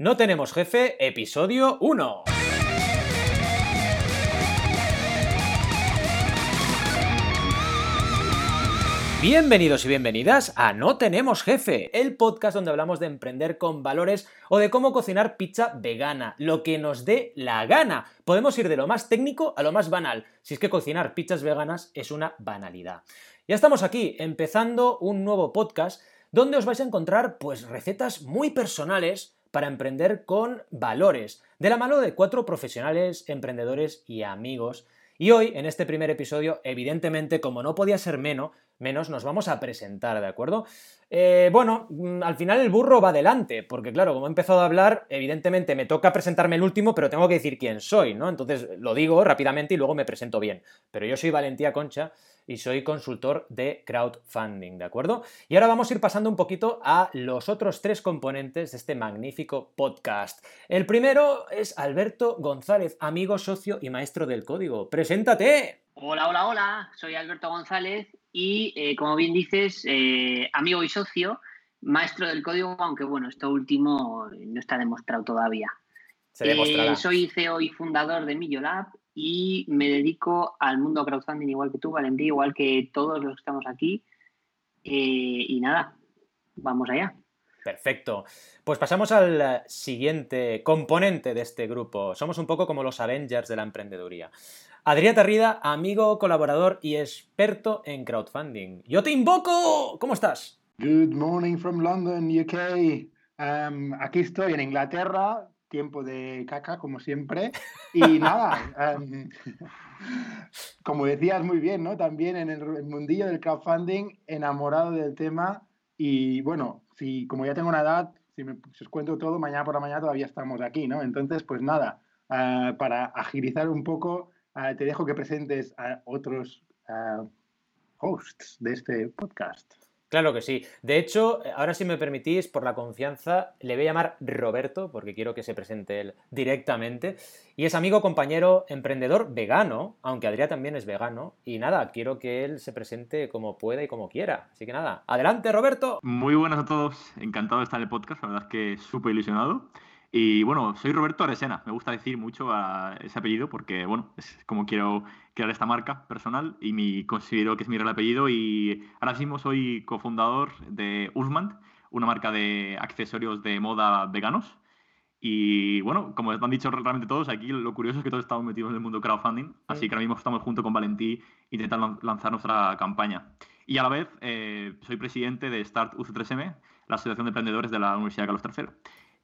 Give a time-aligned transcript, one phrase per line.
[0.00, 2.22] No tenemos jefe, episodio 1.
[9.20, 14.28] Bienvenidos y bienvenidas a No Tenemos Jefe, el podcast donde hablamos de emprender con valores
[14.48, 18.06] o de cómo cocinar pizza vegana, lo que nos dé la gana.
[18.24, 21.42] Podemos ir de lo más técnico a lo más banal, si es que cocinar pizzas
[21.42, 23.02] veganas es una banalidad.
[23.48, 28.50] Ya estamos aquí, empezando un nuevo podcast donde os vais a encontrar pues recetas muy
[28.50, 34.86] personales para emprender con valores, de la mano de cuatro profesionales, emprendedores y amigos.
[35.18, 39.48] Y hoy, en este primer episodio, evidentemente, como no podía ser menos, menos nos vamos
[39.48, 40.66] a presentar, ¿de acuerdo?
[41.10, 44.66] Eh, bueno, mm, al final el burro va adelante, porque claro, como he empezado a
[44.66, 48.28] hablar, evidentemente me toca presentarme el último, pero tengo que decir quién soy, ¿no?
[48.28, 50.62] Entonces lo digo rápidamente y luego me presento bien.
[50.90, 52.12] Pero yo soy Valentía Concha
[52.46, 55.22] y soy consultor de crowdfunding, ¿de acuerdo?
[55.48, 58.94] Y ahora vamos a ir pasando un poquito a los otros tres componentes de este
[58.94, 60.44] magnífico podcast.
[60.68, 64.88] El primero es Alberto González, amigo, socio y maestro del código.
[64.88, 65.82] ¡Preséntate!
[65.94, 68.06] Hola, hola, hola, soy Alberto González
[68.40, 71.40] y, eh, como bien dices, eh, amigo y socio,
[71.80, 75.66] maestro del código, aunque bueno, esto último no está demostrado todavía.
[76.30, 76.92] Se demostrará.
[76.92, 81.78] Eh, soy CEO y fundador de Millolab y me dedico al mundo crowdfunding igual que
[81.78, 84.04] tú, Valentín, igual que todos los que estamos aquí.
[84.84, 85.96] y nada,
[86.54, 87.16] vamos allá.
[87.64, 88.24] Perfecto.
[88.62, 92.14] Pues pasamos al siguiente componente de este grupo.
[92.14, 94.30] Somos un poco como los Avengers de la emprendeduría.
[94.84, 98.82] Adrián Tarrida, amigo, colaborador y experto en crowdfunding.
[98.86, 99.98] ¡Yo te invoco!
[99.98, 100.60] ¿Cómo estás?
[100.78, 103.08] Good morning from London, UK.
[103.38, 107.52] Um, aquí estoy en Inglaterra, tiempo de caca, como siempre.
[107.92, 109.28] Y nada, um,
[110.84, 111.96] como decías muy bien, ¿no?
[111.96, 115.66] También en el, mundillo del crowdfunding, enamorado del tema.
[115.96, 119.74] Y bueno, si como ya tengo una edad, si, me, os cuento todo, mañana por
[119.74, 121.02] la mañana todavía estamos aquí, ¿no?
[121.02, 126.64] Entonces, pues nada, uh, para agilizar un poco Ah, te dejo que presentes a otros
[126.88, 127.24] ah,
[127.98, 129.74] hosts de este podcast.
[130.08, 130.64] Claro que sí.
[130.80, 135.14] De hecho, ahora si me permitís, por la confianza, le voy a llamar Roberto, porque
[135.14, 137.16] quiero que se presente él directamente.
[137.56, 141.34] Y es amigo, compañero, emprendedor vegano, aunque Adrián también es vegano.
[141.44, 144.48] Y nada, quiero que él se presente como pueda y como quiera.
[144.52, 146.00] Así que nada, adelante Roberto.
[146.02, 149.12] Muy buenas a todos, encantado de estar en el podcast, la verdad es que súper
[149.12, 149.68] ilusionado.
[150.10, 151.62] Y bueno, soy Roberto Aresena.
[151.66, 155.04] Me gusta decir mucho a ese apellido porque, bueno, es como quiero
[155.34, 158.28] crear esta marca personal y mi, considero que es mi real apellido.
[158.28, 161.58] Y ahora mismo soy cofundador de Usman,
[161.90, 164.56] una marca de accesorios de moda veganos.
[165.20, 168.70] Y bueno, como han dicho realmente todos, aquí lo curioso es que todos estamos metidos
[168.70, 169.52] en el mundo crowdfunding.
[169.66, 171.20] Así que ahora mismo estamos junto con Valentí
[171.50, 173.32] intentando lanzar nuestra campaña.
[173.66, 177.78] Y a la vez eh, soy presidente de Start UC3M, la Asociación de Emprendedores de
[177.78, 178.66] la Universidad de Carlos III.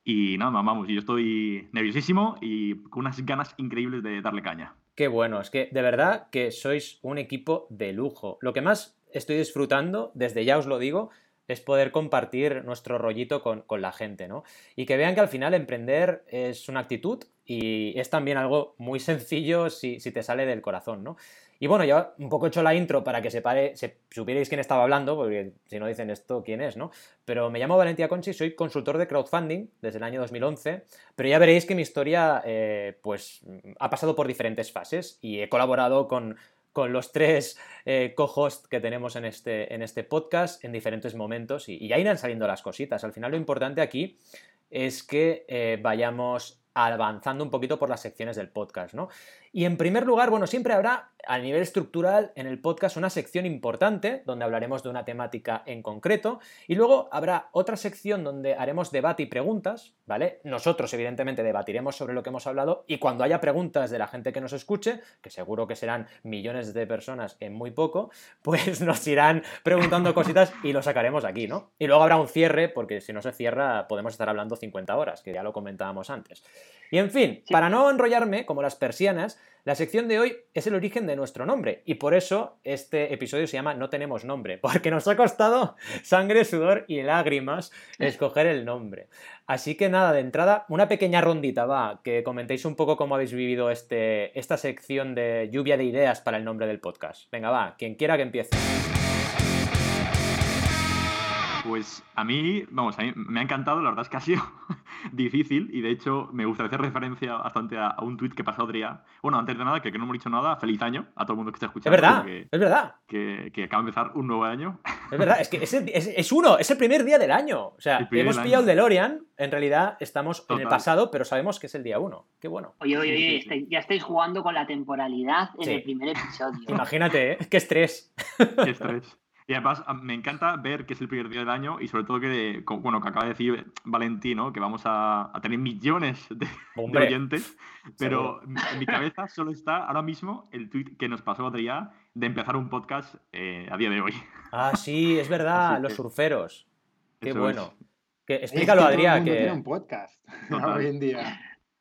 [0.04, 4.74] Y nada, vamos, yo estoy nerviosísimo y con unas ganas increíbles de darle caña.
[4.94, 8.38] Qué bueno, es que de verdad que sois un equipo de lujo.
[8.42, 11.10] Lo que más estoy disfrutando, desde ya os lo digo,
[11.48, 14.44] es poder compartir nuestro rollito con, con, la gente, ¿no?
[14.76, 19.00] Y que vean que al final emprender es una actitud y es también algo muy
[19.00, 21.16] sencillo si, si te sale del corazón, ¿no?
[21.58, 24.60] Y bueno, ya un poco he hecho la intro para que separe, se, supierais quién
[24.60, 26.90] estaba hablando, porque si no dicen esto, ¿quién es, no?
[27.24, 30.84] Pero me llamo Valentía Conchi, soy consultor de crowdfunding desde el año 2011,
[31.14, 33.42] pero ya veréis que mi historia, eh, pues,
[33.78, 36.36] ha pasado por diferentes fases y he colaborado con,
[36.74, 41.68] con los tres eh, co-hosts que tenemos en este, en este podcast en diferentes momentos
[41.68, 43.04] y, ya irán saliendo las cositas.
[43.04, 44.18] Al final lo importante aquí
[44.70, 49.08] es que eh, vayamos avanzando un poquito por las secciones del podcast, ¿no?
[49.56, 53.46] Y en primer lugar, bueno, siempre habrá a nivel estructural en el podcast una sección
[53.46, 58.90] importante donde hablaremos de una temática en concreto y luego habrá otra sección donde haremos
[58.90, 60.40] debate y preguntas, ¿vale?
[60.42, 64.32] Nosotros evidentemente debatiremos sobre lo que hemos hablado y cuando haya preguntas de la gente
[64.32, 68.10] que nos escuche, que seguro que serán millones de personas en muy poco,
[68.42, 71.70] pues nos irán preguntando cositas y lo sacaremos aquí, ¿no?
[71.78, 75.22] Y luego habrá un cierre porque si no se cierra podemos estar hablando 50 horas,
[75.22, 76.42] que ya lo comentábamos antes.
[76.94, 80.76] Y en fin, para no enrollarme como las persianas, la sección de hoy es el
[80.76, 84.92] origen de nuestro nombre y por eso este episodio se llama No tenemos nombre, porque
[84.92, 85.74] nos ha costado
[86.04, 89.08] sangre, sudor y lágrimas escoger el nombre.
[89.48, 93.32] Así que nada, de entrada, una pequeña rondita, va, que comentéis un poco cómo habéis
[93.32, 97.28] vivido este, esta sección de lluvia de ideas para el nombre del podcast.
[97.32, 98.56] Venga, va, quien quiera que empiece.
[101.74, 104.40] Pues a mí, vamos, a mí me ha encantado, la verdad es que ha sido
[105.12, 108.74] difícil y de hecho me gustaría hacer referencia bastante a, un tuit que pasó otro
[108.74, 109.02] día.
[109.20, 111.38] Bueno, antes de nada, que, que no hemos dicho nada, feliz año a todo el
[111.38, 111.96] mundo que esté escuchando.
[111.96, 112.94] Es verdad, es verdad.
[113.08, 114.78] Que, que, acaba de empezar un nuevo año.
[115.10, 117.66] Es verdad, es que es, es, uno, es el primer día del año.
[117.76, 121.66] O sea, hemos pillado el DeLorean, en realidad estamos en el pasado, pero sabemos que
[121.66, 122.28] es el día uno.
[122.38, 122.76] Qué bueno.
[122.78, 126.60] Oye, oye, oye, ya estáis jugando con la temporalidad en el primer episodio.
[126.68, 127.38] Imagínate, ¿eh?
[127.50, 128.14] Qué estrés.
[128.62, 129.18] Qué estrés.
[129.46, 132.18] Y además me encanta ver que es el primer día del año y sobre todo
[132.18, 137.54] que, bueno, que acaba de decir Valentino, que vamos a, tener millones de, oyentes,
[137.98, 142.26] pero en mi cabeza solo está ahora mismo el tweet que nos pasó Adrián de
[142.26, 144.14] empezar un podcast eh, a día de hoy.
[144.50, 146.66] Ah, sí, es verdad, los surferos.
[147.20, 147.74] Qué bueno.
[148.26, 149.24] Que, explícalo, Adrián.
[149.24, 149.32] Que...
[149.32, 150.18] tiene un podcast
[150.50, 151.40] hoy en día.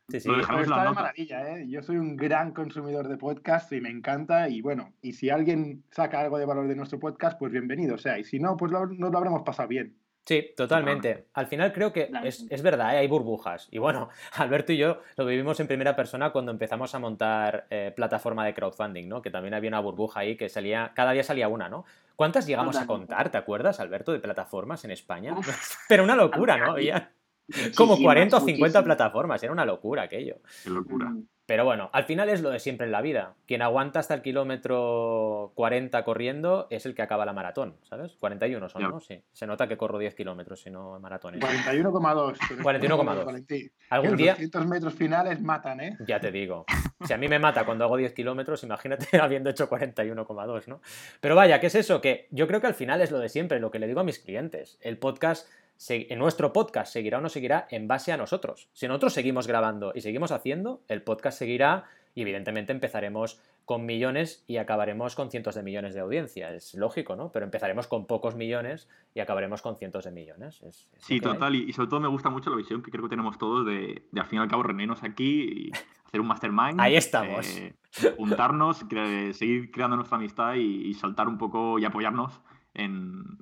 [0.09, 0.29] Sí, sí.
[0.37, 1.65] está de maravilla, ¿eh?
[1.69, 4.49] Yo soy un gran consumidor de podcast y me encanta.
[4.49, 8.19] Y bueno, y si alguien saca algo de valor de nuestro podcast, pues bienvenido sea.
[8.19, 9.95] Y si no, pues no nos lo habremos pasado bien.
[10.25, 11.27] Sí, totalmente.
[11.33, 12.99] Al final creo que es, verdad, ¿eh?
[12.99, 13.67] hay burbujas.
[13.71, 17.93] Y bueno, Alberto y yo lo vivimos en primera persona cuando empezamos a montar eh,
[17.95, 19.21] plataforma de crowdfunding, ¿no?
[19.21, 21.85] Que también había una burbuja ahí que salía, cada día salía una, ¿no?
[22.15, 25.35] ¿Cuántas llegamos a contar, te acuerdas, Alberto, de plataformas en España?
[25.89, 26.71] Pero una locura, ¿no?
[26.71, 27.11] Había
[27.75, 30.37] como 40 o 50 plataformas, era una locura aquello.
[30.63, 31.09] Qué locura.
[31.09, 31.27] Mm.
[31.45, 33.35] Pero bueno, al final es lo de siempre en la vida.
[33.45, 38.15] Quien aguanta hasta el kilómetro 40 corriendo es el que acaba la maratón, ¿sabes?
[38.17, 39.01] 41 son, ¿no?
[39.01, 39.21] Sí.
[39.33, 41.41] Se nota que corro 10 kilómetros si no maratones.
[41.41, 42.37] 41,2.
[42.63, 43.71] 41,2.
[43.89, 44.31] Algún día.
[44.33, 45.97] 200 metros finales matan, ¿eh?
[46.07, 46.65] Ya te digo.
[47.05, 50.79] Si a mí me mata cuando hago 10 kilómetros, imagínate habiendo hecho 41,2, ¿no?
[51.19, 51.99] Pero vaya, ¿qué es eso?
[51.99, 54.05] Que yo creo que al final es lo de siempre, lo que le digo a
[54.05, 54.77] mis clientes.
[54.79, 55.49] El podcast
[55.89, 58.69] en nuestro podcast seguirá o no seguirá en base a nosotros.
[58.73, 61.85] Si nosotros seguimos grabando y seguimos haciendo, el podcast seguirá
[62.15, 66.53] y evidentemente empezaremos con millones y acabaremos con cientos de millones de audiencia.
[66.53, 67.31] Es lógico, ¿no?
[67.31, 70.63] Pero empezaremos con pocos millones y acabaremos con cientos de millones.
[70.97, 71.55] sí, total.
[71.55, 74.25] Y, sobre todo me gusta mucho la visión que creo que tenemos todos de, al
[74.25, 75.71] fin y al cabo, reunirnos aquí y
[76.05, 76.79] hacer un mastermind.
[76.79, 77.47] Ahí estamos.
[77.57, 77.73] Eh,
[78.17, 78.85] juntarnos,
[79.31, 82.41] seguir creando nuestra amistad y saltar un poco y apoyarnos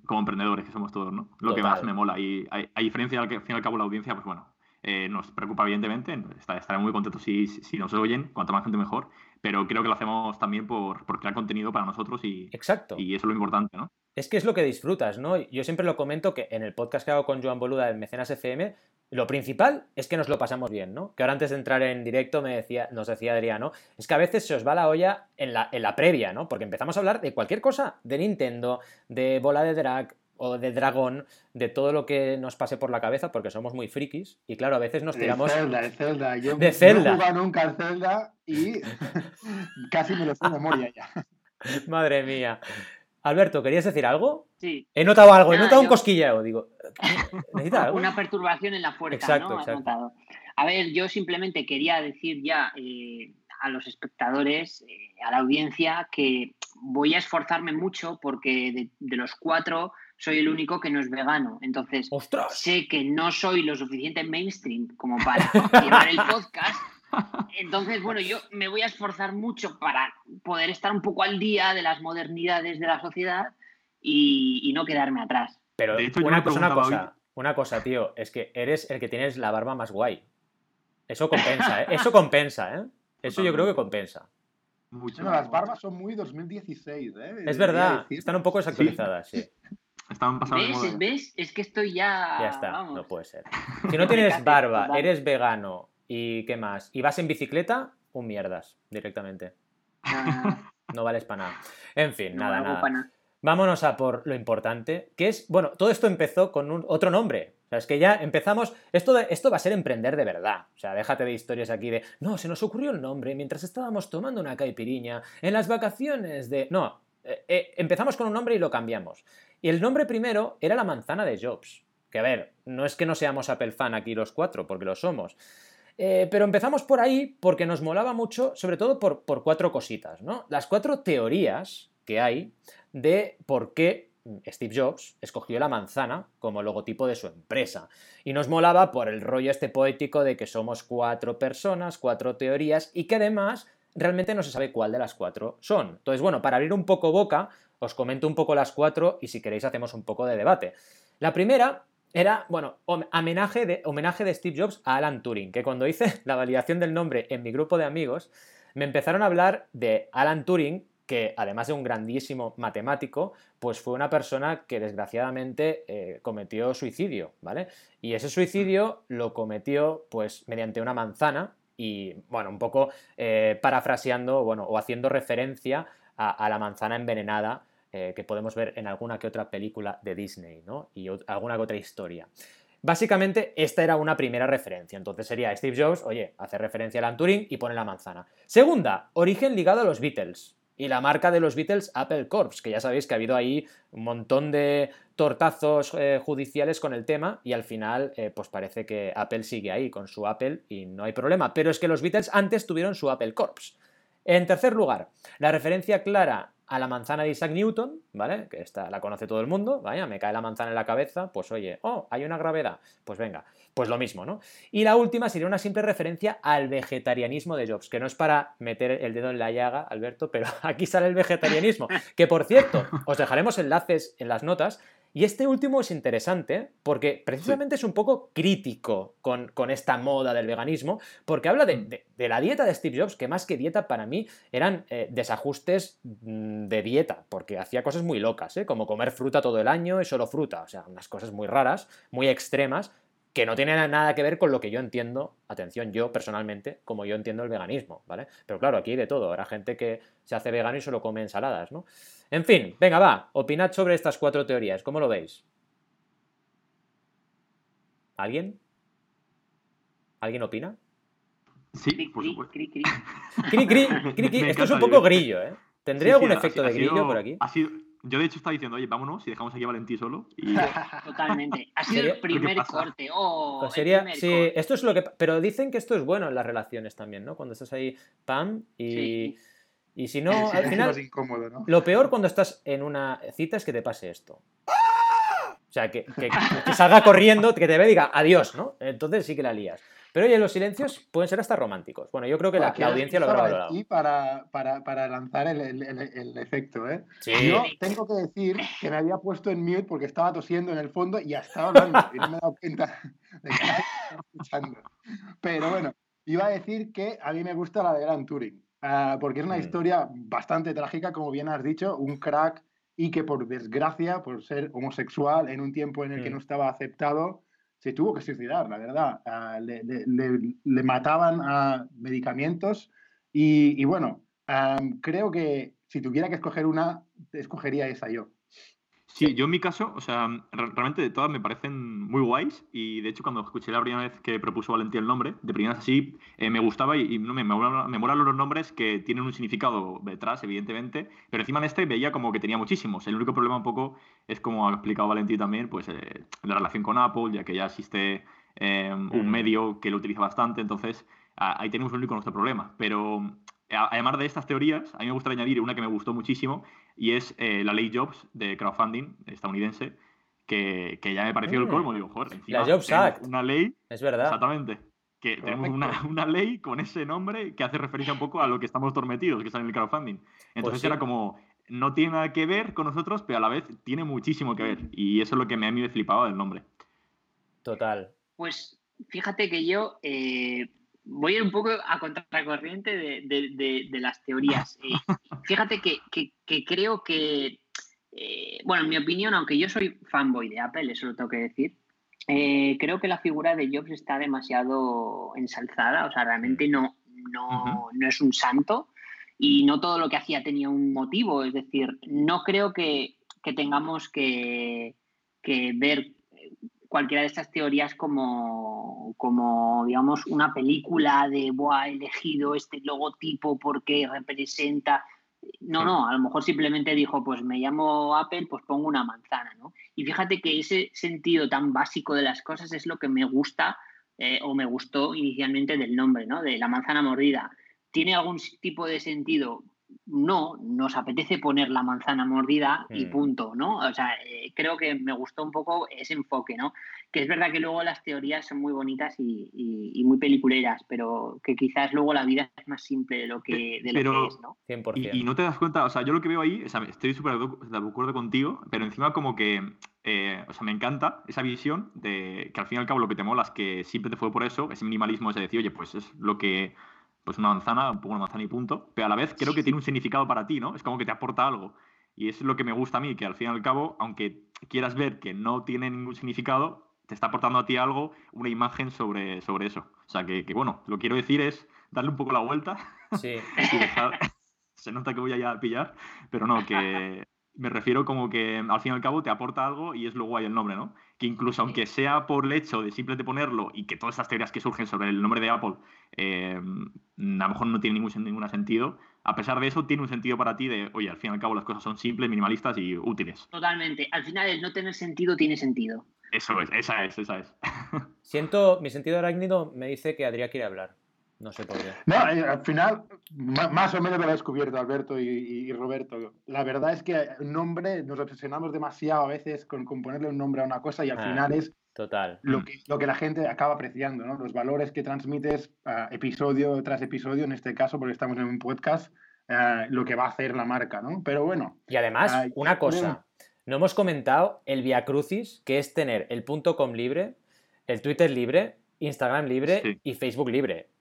[0.06, 1.30] como emprendedores que somos todos, ¿no?
[1.40, 2.20] Lo que más me mola.
[2.20, 4.46] Y a, diferencia que al fin y al cabo la audiencia, pues bueno,
[4.84, 9.10] eh, nos preocupa evidentemente, estaré muy contentos si, si, nos oyen, cuanto más gente mejor,
[9.40, 12.96] pero creo que lo hacemos también por, por crear contenido para nosotros y, Exacto.
[12.98, 13.88] y eso es lo importante, ¿no?
[14.16, 15.38] Es que es lo que disfrutas, ¿no?
[15.38, 18.30] Yo siempre lo comento que en el podcast que hago con Joan Boluda de Mecenas
[18.30, 18.76] FM,
[19.12, 21.14] lo principal es que nos lo pasamos bien, ¿no?
[21.16, 24.18] Que ahora antes de entrar en directo me decía, nos decía Adriano, es que a
[24.18, 26.48] veces se os va la olla en la, en la previa, ¿no?
[26.48, 28.80] Porque empezamos a hablar de cualquier cosa, de Nintendo,
[29.10, 33.02] de bola de drag o de dragón, de todo lo que nos pase por la
[33.02, 35.54] cabeza, porque somos muy frikis, y claro, a veces nos tiramos...
[35.54, 36.38] De Zelda, de Zelda.
[36.38, 37.04] Yo de Zelda.
[37.04, 38.82] no he jugado nunca al Zelda y
[39.92, 41.10] casi me lo sé de memoria ya.
[41.88, 42.60] Madre mía.
[43.24, 44.48] Alberto, ¿querías decir algo?
[44.58, 44.88] Sí.
[44.96, 46.42] He notado algo, he notado un cosquilleo.
[46.42, 46.70] Digo,
[47.54, 47.98] ¿necesitas algo?
[47.98, 49.60] Una perturbación en la fuerza, exacto, ¿no?
[49.60, 50.14] Exacto.
[50.56, 56.08] A ver, yo simplemente quería decir ya eh, a los espectadores, eh, a la audiencia,
[56.12, 61.10] que voy a esforzarme mucho porque de, los cuatro soy el único que no es
[61.10, 61.60] vegano.
[61.62, 62.10] Entonces,
[62.50, 65.52] sé que no soy lo suficiente mainstream como para
[65.84, 66.82] llevar el podcast
[67.60, 70.14] entonces, bueno, yo me voy a esforzar mucho para
[70.44, 73.54] poder estar un poco al día de las modernidades de la sociedad
[74.02, 75.60] y, no quedarme atrás.
[75.76, 79.92] Pero una, cosa, una cosa, tío, es que eres el que tienes la barba más
[79.92, 80.24] guay.
[81.08, 81.88] Eso compensa, ¿eh?
[81.90, 82.86] Eso compensa, ¿eh?
[83.22, 84.30] Eso yo creo que compensa.
[84.92, 85.24] Mucho.
[85.24, 87.36] las barbas son muy 2016, ¿eh?
[87.46, 89.44] Es verdad, están un poco desactualizadas, sí.
[90.52, 90.98] ¿Ves?
[90.98, 91.34] ¿Ves?
[91.38, 92.38] Es que estoy ya.
[92.40, 93.44] Ya está, no puede ser.
[93.90, 96.90] Si no tienes barba, eres vegano ¿Y qué más?
[96.92, 97.94] ¿Y vas en bicicleta?
[98.12, 99.54] Un mierdas, directamente.
[100.04, 100.70] Ah.
[100.94, 101.62] No vales para nada.
[101.96, 103.10] En fin, nada, nada.
[103.42, 107.56] Vámonos a por lo importante, que es, bueno, todo esto empezó con un, otro nombre.
[107.68, 110.66] O sea, es que ya empezamos, esto, esto va a ser emprender de verdad.
[110.76, 114.10] O sea, déjate de historias aquí de, no, se nos ocurrió el nombre mientras estábamos
[114.10, 116.68] tomando una caipiriña, en las vacaciones de...
[116.72, 119.24] No, eh, eh, empezamos con un nombre y lo cambiamos.
[119.62, 121.86] Y el nombre primero era la manzana de Jobs.
[122.10, 124.96] Que a ver, no es que no seamos Apple fan aquí los cuatro, porque lo
[124.96, 125.38] somos.
[126.04, 130.48] Eh, pero empezamos por ahí porque nos molaba mucho, sobre todo por, cuatro cositas, ¿no?
[130.50, 132.56] Las cuatro teorías que hay
[132.92, 134.10] de por qué
[134.48, 137.88] Steve Jobs escogió la manzana como logotipo de su empresa.
[138.24, 142.90] Y nos molaba por el rollo este poético de que somos cuatro personas, cuatro teorías
[142.96, 145.98] y que además realmente no se sabe cuál de las cuatro son.
[146.00, 149.40] Entonces, bueno, para abrir un poco boca, os comento un poco las cuatro y si
[149.40, 150.74] queréis hacemos un poco de debate.
[151.20, 155.88] La primera era, bueno, homenaje de, homenaje de Steve Jobs a Alan Turing, que cuando
[155.88, 158.30] hice la validación del nombre en mi grupo de amigos,
[158.74, 163.94] me empezaron a hablar de Alan Turing, que además de un grandísimo matemático, pues fue
[163.94, 167.68] una persona que desgraciadamente eh, cometió suicidio, ¿vale?
[168.02, 174.44] Y ese suicidio lo cometió pues mediante una manzana y, bueno, un poco eh, parafraseando,
[174.44, 179.28] bueno, o haciendo referencia a, la manzana envenenada eh, que podemos ver en alguna que
[179.28, 180.92] otra película de Disney, ¿no?
[180.94, 182.28] Y alguna que otra historia.
[182.84, 184.98] Básicamente, esta era una primera referencia.
[184.98, 188.26] Entonces sería Steve Jobs, oye, hace referencia a Alan Turing y pone la manzana.
[188.48, 190.58] Segunda, origen ligado a los Beatles.
[190.78, 193.68] Y la marca de los Beatles, Apple Corps, que ya sabéis que ha habido ahí
[193.92, 198.88] un montón de tortazos eh, judiciales con el tema y al final, eh, pues parece
[198.88, 201.54] que Apple sigue ahí con su Apple y no hay problema.
[201.54, 203.78] Pero es que los Beatles antes tuvieron su Apple Corps.
[204.26, 205.10] En tercer lugar,
[205.40, 208.48] la referencia clara a la manzana de Isaac Newton, ¿vale?
[208.48, 211.30] Que esta la conoce todo el mundo, vaya, me cae la manzana en la cabeza,
[211.34, 214.40] pues oye, oh, hay una gravedad, pues venga, pues lo mismo, ¿no?
[214.72, 218.56] Y la última sería una simple referencia al vegetarianismo de Jobs, que no es para
[218.60, 222.86] meter el dedo en la llaga, Alberto, pero aquí sale el vegetarianismo, que por cierto,
[223.06, 224.80] os dejaremos enlaces en las notas
[225.14, 230.48] y este último es interesante porque precisamente es un poco crítico con, esta moda del
[230.48, 231.90] veganismo, porque habla mm.
[231.90, 236.00] de, la dieta de Steve Jobs, que más que dieta para mí eran eh, desajustes
[236.04, 238.66] mm, de dieta, porque hacía cosas muy locas, ¿eh?
[238.66, 241.88] como comer fruta todo el año y solo fruta, o sea, unas cosas muy raras,
[242.12, 242.92] muy extremas,
[243.34, 247.06] que no tienen nada que ver con lo que yo entiendo, atención, yo personalmente, como
[247.06, 248.28] yo entiendo el veganismo, ¿vale?
[248.46, 251.22] Pero claro, aquí hay de todo, habrá gente que se hace vegano y solo come
[251.22, 251.86] ensaladas, ¿no?
[252.32, 255.44] En fin, venga, va, opinad sobre estas cuatro teorías, ¿cómo lo veis?
[258.16, 258.58] ¿Alguien?
[260.22, 260.78] ¿Alguien opina?
[261.74, 262.54] Sí, por supuesto.
[262.54, 262.84] Cri, cri,
[264.48, 265.54] Esto es un poco grillo, ¿eh?
[265.84, 267.36] ¿Tendría algún efecto de grillo por aquí?
[267.38, 267.70] Ha sido,
[268.04, 270.28] yo de hecho estaba diciendo, oye, vámonos y dejamos aquí a Valentí solo.
[271.06, 271.72] Totalmente.
[271.76, 273.10] Ha sido el primer corte.
[273.14, 275.02] Oh, pues sería, sí, esto es lo que.
[275.02, 277.36] Pero dicen que esto es bueno en las relaciones también, ¿no?
[277.36, 279.36] Cuando estás ahí, pam, y.
[279.96, 280.96] Y si no, al final.
[281.68, 284.42] Lo peor cuando estás en una cita es que te pase esto.
[284.66, 286.30] O sea, que, que,
[286.66, 288.76] que salga corriendo, que te ve y diga adiós, ¿no?
[288.80, 289.82] Entonces sí que la lías.
[290.14, 292.10] Pero oye, los silencios pueden ser hasta románticos.
[292.12, 293.76] Bueno, yo creo que la, audiencia lo habrá valorado.
[293.76, 297.06] Y para, para, para lanzar el, el, efecto, ¿eh?
[297.26, 300.90] Yo tengo que decir que me había puesto en mute porque estaba tosiendo en el
[300.90, 303.00] fondo y ya estaba hablando y no me he dado cuenta
[303.42, 303.84] de que estaba
[304.34, 304.82] escuchando.
[305.40, 305.94] Pero bueno,
[306.26, 309.46] iba a decir que a mí me gusta la de Gran Turing, ah, porque es
[309.46, 309.62] una mm.
[309.62, 312.64] historia bastante trágica, como bien has dicho, un crack
[312.96, 316.34] y que por desgracia, por ser homosexual en un tiempo en el que mm.
[316.34, 317.44] no estaba aceptado,
[317.78, 319.22] se tuvo que suicidar, la verdad.
[319.26, 322.92] Ah, le, mataban a medicamentos
[323.34, 324.24] y, bueno,
[325.02, 328.30] creo que si tuviera que escoger una, escogería esa yo.
[329.14, 333.02] Sí, yo en mi caso, o sea, realmente de todas me parecen muy guays y
[333.02, 336.18] de hecho cuando escuché la primera vez que propuso Valentín el nombre, de primeras así,
[336.38, 340.44] eh, me gustaba y, no me, me, molan los nombres que tienen un significado detrás,
[340.44, 343.06] evidentemente, pero encima de este veía como que tenía muchísimos.
[343.08, 343.96] El único problema un poco
[344.28, 347.66] es como ha explicado Valentín también, pues eh, la relación con Apple, ya que ya
[347.66, 348.24] existe
[348.56, 349.30] eh, un mm.
[349.30, 352.74] medio que lo utiliza bastante, entonces ahí tenemos un único nuestro problema.
[352.78, 353.24] Pero
[353.76, 356.64] además de estas teorías, a mí me gustaría añadir una que me gustó muchísimo
[356.96, 359.94] y es eh, la ley Jobs de crowdfunding estadounidense,
[360.46, 361.70] que, ya me pareció el mm.
[361.70, 361.94] colmo.
[361.94, 363.26] Digo, joder, encima la Jobs Act.
[363.26, 363.74] una ley.
[363.90, 364.26] Es verdad.
[364.26, 364.80] Exactamente.
[365.20, 365.70] Que tenemos
[366.04, 369.42] una, ley con ese nombre que hace referencia un poco a lo que estamos tormetidos,
[369.42, 370.20] que está en el crowdfunding.
[370.56, 373.64] Entonces pues era como, no tiene nada que ver con nosotros, pero a la vez
[373.84, 374.80] tiene muchísimo que ver.
[374.92, 376.64] Y eso es lo que me, a mí me flipaba del nombre.
[377.64, 378.12] Total.
[378.36, 380.70] Pues fíjate que yo eh,
[381.04, 384.78] voy a ir un poco a contracorriente de, de, las teorías.
[384.92, 387.60] Eh, fíjate que, creo que,
[388.12, 391.38] eh, bueno, en mi opinión, aunque yo soy fanboy de Apple, eso lo tengo que
[391.38, 391.76] decir,
[392.28, 396.98] eh, creo que la figura de Jobs está demasiado ensalzada, o sea, realmente no,
[397.32, 398.90] no, no es un santo
[399.38, 403.16] y no todo lo que hacía tenía un motivo, es decir, no creo que,
[403.56, 404.96] tengamos que,
[405.42, 406.12] que ver
[406.92, 413.58] cualquiera de estas teorías como, como digamos, una película de, Buah, he elegido este logotipo
[413.58, 415.06] porque representa...
[415.62, 419.54] No, no, a lo mejor simplemente dijo, pues me llamo Apple, pues pongo una manzana,
[419.58, 419.72] ¿no?
[419.96, 423.78] Y fíjate que ese sentido tan básico de las cosas es lo que me gusta
[424.18, 426.42] eh, o me gustó inicialmente del nombre, ¿no?
[426.42, 427.52] De la manzana mordida.
[427.92, 429.64] ¿Tiene algún tipo de sentido?
[430.06, 433.10] No, nos apetece poner la manzana mordida y mm.
[433.10, 433.78] punto, ¿no?
[433.78, 436.74] O sea, eh, creo que me gustó un poco ese enfoque, ¿no?
[437.12, 441.56] Que es verdad que luego las teorías son muy bonitas y, muy peliculeras, pero que
[441.56, 444.58] quizás luego la vida es más simple de lo que, de lo que es, ¿no?
[444.68, 445.14] 100%.
[445.14, 447.78] Y, no te das cuenta, o sea, yo lo que veo ahí, estoy súper de
[447.78, 449.62] acuerdo contigo, pero encima como que,
[450.04, 453.08] eh, o sea, me encanta esa visión de que al fin y al cabo lo
[453.08, 455.72] que te mola es que siempre te fue por eso, ese minimalismo, es decir, oye,
[455.72, 456.76] pues es lo que
[457.24, 459.64] pues una manzana, un poco una manzana y punto, pero a la vez creo que
[459.64, 460.76] tiene un significado para ti, ¿no?
[460.76, 461.74] Es como que te aporta algo.
[462.16, 464.48] Y es lo que me gusta a mí, que al fin y al cabo, aunque
[464.68, 468.92] quieras ver que no tiene ningún significado, te está aportando a ti algo, una imagen
[468.92, 469.86] sobre, sobre eso.
[470.08, 472.78] O sea, que, bueno, lo que quiero decir es darle un poco la vuelta.
[473.14, 473.36] Sí.
[474.76, 475.94] se nota que voy a pillar,
[476.30, 479.94] pero no, que me refiero como que al fin y al cabo te aporta algo
[479.94, 480.96] y es lo guay el nombre, ¿no?
[481.18, 484.52] Que incluso aunque sea por el hecho de simplemente ponerlo y que todas estas teorías
[484.52, 485.76] que surgen sobre el nombre de Apple
[486.18, 490.10] eh, a lo mejor no tienen ningún, ningún sentido, a pesar de eso tiene un
[490.10, 492.78] sentido para ti de, oye, al fin y al cabo las cosas son simples, minimalistas
[492.78, 493.48] y útiles.
[493.52, 494.08] Totalmente.
[494.12, 496.06] Al final el no tener sentido tiene sentido.
[496.32, 497.54] Eso es, esa es, esa es.
[498.22, 500.96] Siento, mi sentido arácnido me dice que Adrián quiere hablar.
[501.42, 501.92] No sé por qué.
[502.06, 506.34] No, eh, al final, más o menos lo ha descubierto Alberto y, Roberto.
[506.46, 510.62] La verdad es que un nombre, nos obsesionamos demasiado a veces con, ponerle un nombre
[510.62, 512.40] a una cosa y al ah, final es total.
[512.44, 514.36] Lo, que, lo que la gente acaba apreciando, ¿no?
[514.36, 515.74] Los valores que transmites
[516.12, 519.12] episodio tras episodio, en este caso, porque estamos en un podcast,
[519.48, 521.24] eh, lo que va a hacer la marca, ¿no?
[521.24, 521.80] Pero bueno.
[521.88, 523.26] Y además, una cosa,
[523.66, 527.36] no hemos comentado el Via Crucis, que es tener el .com libre,
[527.88, 530.92] el Twitter libre, Instagram libre y Facebook libre.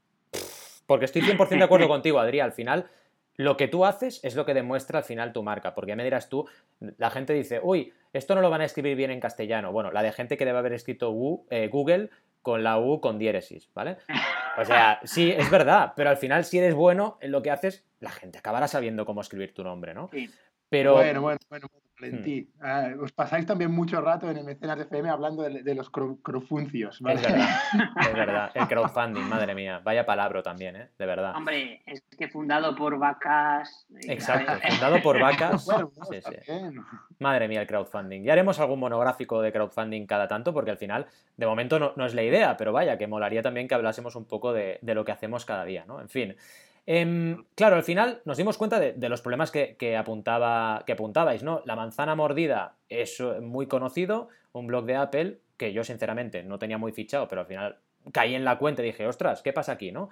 [0.91, 2.41] Porque estoy 100% de acuerdo contigo, Adri.
[2.41, 2.91] Al final,
[3.37, 5.73] lo que tú haces es lo que demuestra al final tu marca.
[5.73, 6.49] Porque ya me dirás tú,
[6.99, 9.71] la gente dice, uy, esto no lo van a escribir bien en castellano.
[9.71, 11.15] Bueno, la de gente que debe haber escrito
[11.49, 12.11] eh, Google
[12.43, 13.99] con la U con diéresis, ¿vale?
[14.59, 17.85] O sea, sí, es verdad, pero al final si eres bueno en lo que haces,
[18.01, 20.09] la gente acabará sabiendo cómo escribir tu nombre, ¿no?
[20.13, 20.29] Sí.
[20.71, 20.95] Pero...
[20.95, 21.69] Bueno, bueno, bueno,
[22.01, 22.49] Valentín.
[22.59, 22.65] Hmm.
[22.65, 27.01] Ah, os pasáis también mucho rato en el Mecenas FM hablando de, los crowdfuncios.
[27.01, 27.21] ¿vale?
[27.21, 27.49] Es verdad,
[28.01, 28.51] es verdad.
[28.55, 29.81] El crowdfunding, madre mía.
[29.85, 30.89] Vaya palabra también, ¿eh?
[30.99, 31.35] De verdad.
[31.37, 33.87] Hombre, es que fundado por vacas.
[33.95, 35.67] Eh, Exacto, fundado por vacas.
[36.11, 36.53] sí, sí.
[37.19, 38.23] Madre mía, el crowdfunding.
[38.23, 42.15] Ya haremos algún monográfico de crowdfunding cada tanto, porque al final, de momento no, es
[42.15, 45.13] la idea, pero vaya, que molaría también que hablásemos un poco de, de lo que
[45.13, 46.01] hacemos cada día, ¿no?
[46.01, 46.37] En fin.
[46.93, 51.63] Em, claro, al final nos dimos cuenta de, los problemas que, apuntaba, que apuntabais, ¿no?
[51.65, 56.59] La manzana mordida es eh, muy conocido, un blog de Apple que yo sinceramente no
[56.59, 57.77] tenía muy fichado, pero al final
[58.11, 60.09] caí en la cuenta y dije, ostras, ¿qué pasa aquí, no?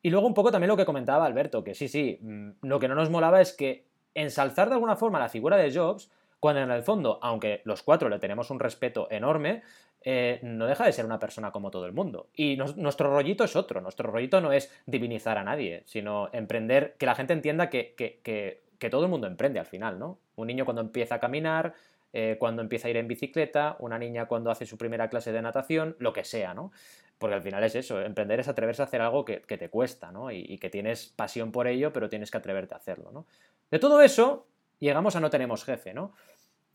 [0.00, 2.88] Y luego un poco también lo que comentaba Alberto, que sí, sí, mm, lo que
[2.88, 6.10] no nos molaba es que ensalzar de alguna forma la figura de Jobs,
[6.44, 9.62] cuando en el fondo, aunque los cuatro le tenemos un respeto enorme,
[10.02, 12.28] eh, no deja de ser una persona como todo el mundo.
[12.34, 17.06] Y nuestro rollito es otro, nuestro rollito no es divinizar a nadie, sino emprender, que
[17.06, 20.18] la gente entienda que, que, todo el mundo emprende al final, ¿no?
[20.36, 21.72] Un niño cuando empieza a caminar,
[22.12, 25.40] eh, cuando empieza a ir en bicicleta, una niña cuando hace su primera clase de
[25.40, 26.72] natación, lo que sea, ¿no?
[27.16, 30.30] Porque al final es eso, emprender es atreverse a hacer algo que, te cuesta, ¿no?
[30.30, 33.24] Y, y, que tienes pasión por ello, pero tienes que atreverte a hacerlo, ¿no?
[33.70, 34.46] De todo eso,
[34.80, 36.12] llegamos a no tenemos jefe, ¿no?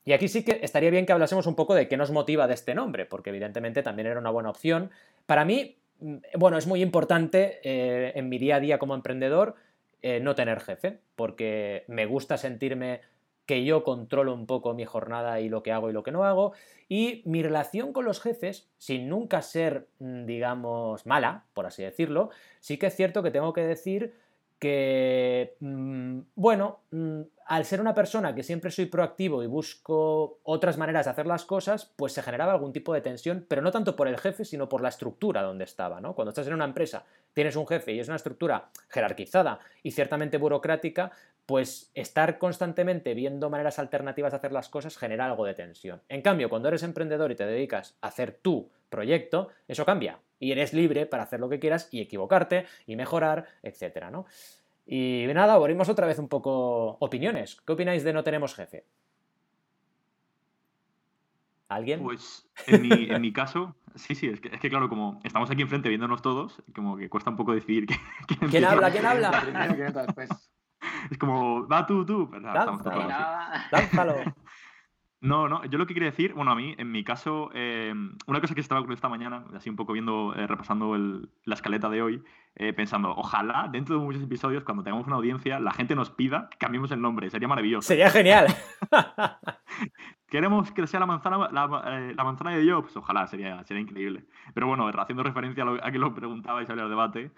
[0.06, 2.54] Y aquí sí que estaría bien que hablásemos un poco de qué nos motiva de
[2.54, 4.92] este nombre, porque evidentemente también era una buena opción.
[5.26, 9.56] Para mí, mm, bueno, es muy importante eh, en mi día a día como emprendedor
[10.02, 13.02] eh, no tener jefe, porque me gusta sentirme
[13.46, 16.24] que yo controlo un poco mi jornada y lo que hago y lo que no
[16.24, 16.54] hago.
[16.88, 22.30] Y mi relación con los jefes, sin nunca ser, mm, digamos, mala, por así decirlo,
[22.60, 24.14] sí que es cierto que tengo que decir
[24.60, 30.78] que, mm, bueno, mm, al ser una persona que siempre soy proactivo y busco otras
[30.78, 33.96] maneras de hacer las cosas, pues se generaba algún tipo de tensión, pero no tanto
[33.96, 36.14] por el jefe, sino por la estructura donde estaba, ¿no?
[36.14, 40.38] Cuando estás en una empresa, tienes un jefe y es una estructura jerarquizada y ciertamente
[40.38, 41.12] burocrática,
[41.50, 46.00] pues estar constantemente viendo maneras alternativas de hacer las cosas genera algo de tensión.
[46.08, 50.52] En cambio, cuando eres emprendedor y te dedicas a hacer tu proyecto, eso cambia y
[50.52, 54.28] eres libre para hacer lo que quieras y equivocarte y mejorar, etcétera, ¿no?
[54.86, 57.60] Y nada, abrimos otra vez un poco opiniones.
[57.66, 58.86] ¿Qué opináis de No tenemos jefe?
[61.68, 62.04] ¿Alguien?
[62.04, 65.90] Pues en mi, caso, sí, sí, es que, es que, claro, como estamos aquí enfrente
[65.90, 67.88] viéndonos todos, como que cuesta un poco decidir
[68.52, 69.32] quién, habla, quién habla.
[71.10, 72.30] Es como, va tú, tú.
[72.30, 74.16] Pero, Lánzalo.
[75.22, 77.94] No, no, yo lo que quería decir, bueno, a mí, en mi caso, eh,
[78.26, 81.90] una cosa que estaba con esta mañana, así un poco viendo, eh, repasando la escaleta
[81.90, 82.24] de hoy,
[82.56, 86.48] eh, pensando, ojalá dentro de muchos episodios, cuando tengamos una audiencia, la gente nos pida
[86.50, 87.86] que cambiemos el nombre, sería maravilloso.
[87.86, 88.48] Sería genial.
[90.30, 94.26] Queremos que sea la manzana, la, manzana de Jobs, ojalá, sería, sería increíble.
[94.54, 97.32] Pero bueno, haciendo referencia a, que lo preguntabais al debate,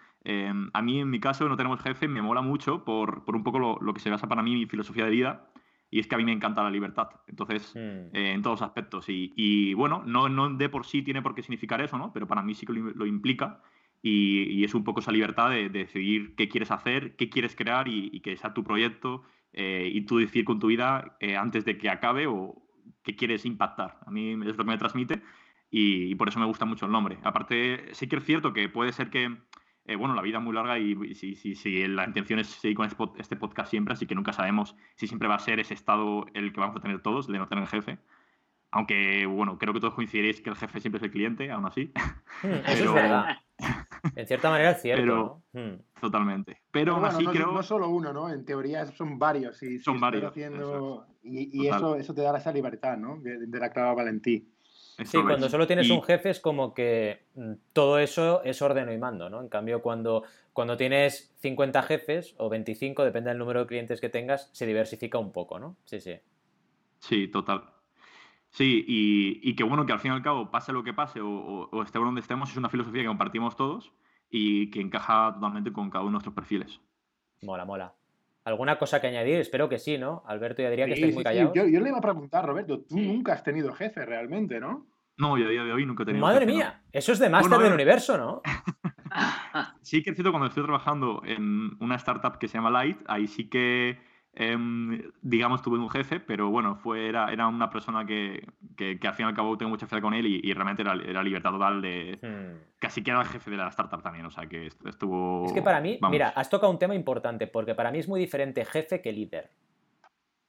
[0.73, 3.59] a mí, en mi caso, no tenemos jefe, me mola mucho por, por un poco
[3.59, 5.47] lo, lo que se basa para mí mi filosofía de vida
[5.91, 8.15] y es que a mí me encanta la libertad, entonces, hmm.
[8.15, 9.05] eh, en todos aspectos.
[9.09, 12.13] Y, bueno, no, no, de por sí tiene por qué significar eso, ¿no?
[12.13, 13.61] Pero para mí sí que lo, implica
[14.01, 18.21] y, es un poco esa libertad de, decidir qué quieres hacer, qué quieres crear y,
[18.21, 21.89] que sea tu proyecto eh, y tú decir con tu vida eh, antes de que
[21.89, 22.55] acabe o
[23.03, 23.99] qué quieres impactar.
[24.05, 25.21] A mí es lo que me transmite
[25.69, 27.17] y, por eso me gusta mucho el nombre.
[27.23, 29.37] Aparte, sí que es cierto que puede ser que
[29.85, 32.87] eh, bueno, la vida es muy larga y, si, si, la intención es seguir con
[33.17, 36.53] este podcast siempre, así que nunca sabemos si siempre va a ser ese estado el
[36.53, 37.97] que vamos a tener todos, de no tener jefe.
[38.71, 41.91] Aunque, bueno, creo que todos coincidiréis que el jefe siempre es el cliente, aún así.
[42.41, 43.37] Hmm, eso es verdad.
[44.15, 45.41] En cierta manera es cierto.
[45.53, 45.75] Hmm.
[45.99, 46.61] Totalmente.
[46.71, 47.51] Pero, aún así no, creo.
[47.51, 48.29] No solo uno, ¿no?
[48.31, 49.61] En teoría son varios.
[49.63, 50.33] Y, son varios.
[51.23, 53.17] Y, eso, eso te da esa libertad, ¿no?
[53.21, 54.47] De, la clava Valentí.
[55.03, 58.97] Sí, cuando solo tienes un jefe es como que mm, todo eso es ordeno y
[58.97, 59.41] mando, ¿no?
[59.41, 64.09] En cambio, cuando, cuando tienes 50 jefes o 25, depende del número de clientes que
[64.09, 65.77] tengas, se diversifica un poco, ¿no?
[65.85, 66.19] Sí, sí.
[66.99, 67.63] Sí, total.
[68.51, 71.21] Sí, y, y que bueno, que al fin y al cabo, pase lo que pase
[71.21, 73.93] o, o, esté donde estemos, es una filosofía que compartimos todos
[74.29, 76.81] y que encaja totalmente con cada uno de nuestros perfiles.
[77.41, 77.93] Mola, mola.
[78.43, 79.39] ¿Alguna cosa que añadir?
[79.39, 80.23] Espero que sí, ¿no?
[80.25, 81.53] Alberto y Adrián, que estáis muy callados.
[81.53, 84.87] Yo, le iba a preguntar, Roberto, tú nunca has tenido jefe realmente, ¿no?
[85.17, 87.59] No, yo a día de hoy nunca he tenido Madre mía, eso es de máster
[87.59, 88.41] del universo, ¿no?
[89.81, 93.27] sí que es cierto, cuando estoy trabajando en una startup que se llama Light, ahí
[93.27, 93.99] sí que
[94.33, 99.13] Em, digamos, tuve un jefe, pero bueno, fue, era, era una persona que, que, al
[99.13, 101.81] fin y al cabo tengo mucha fe con él y, realmente era, era, libertad total
[101.81, 102.17] de...
[102.21, 102.71] Hmm.
[102.79, 105.45] Casi que era el jefe de la startup también, o sea que estuvo...
[105.45, 108.21] Es que para mí, mira, has tocado un tema importante, porque para mí es muy
[108.21, 109.49] diferente jefe que líder.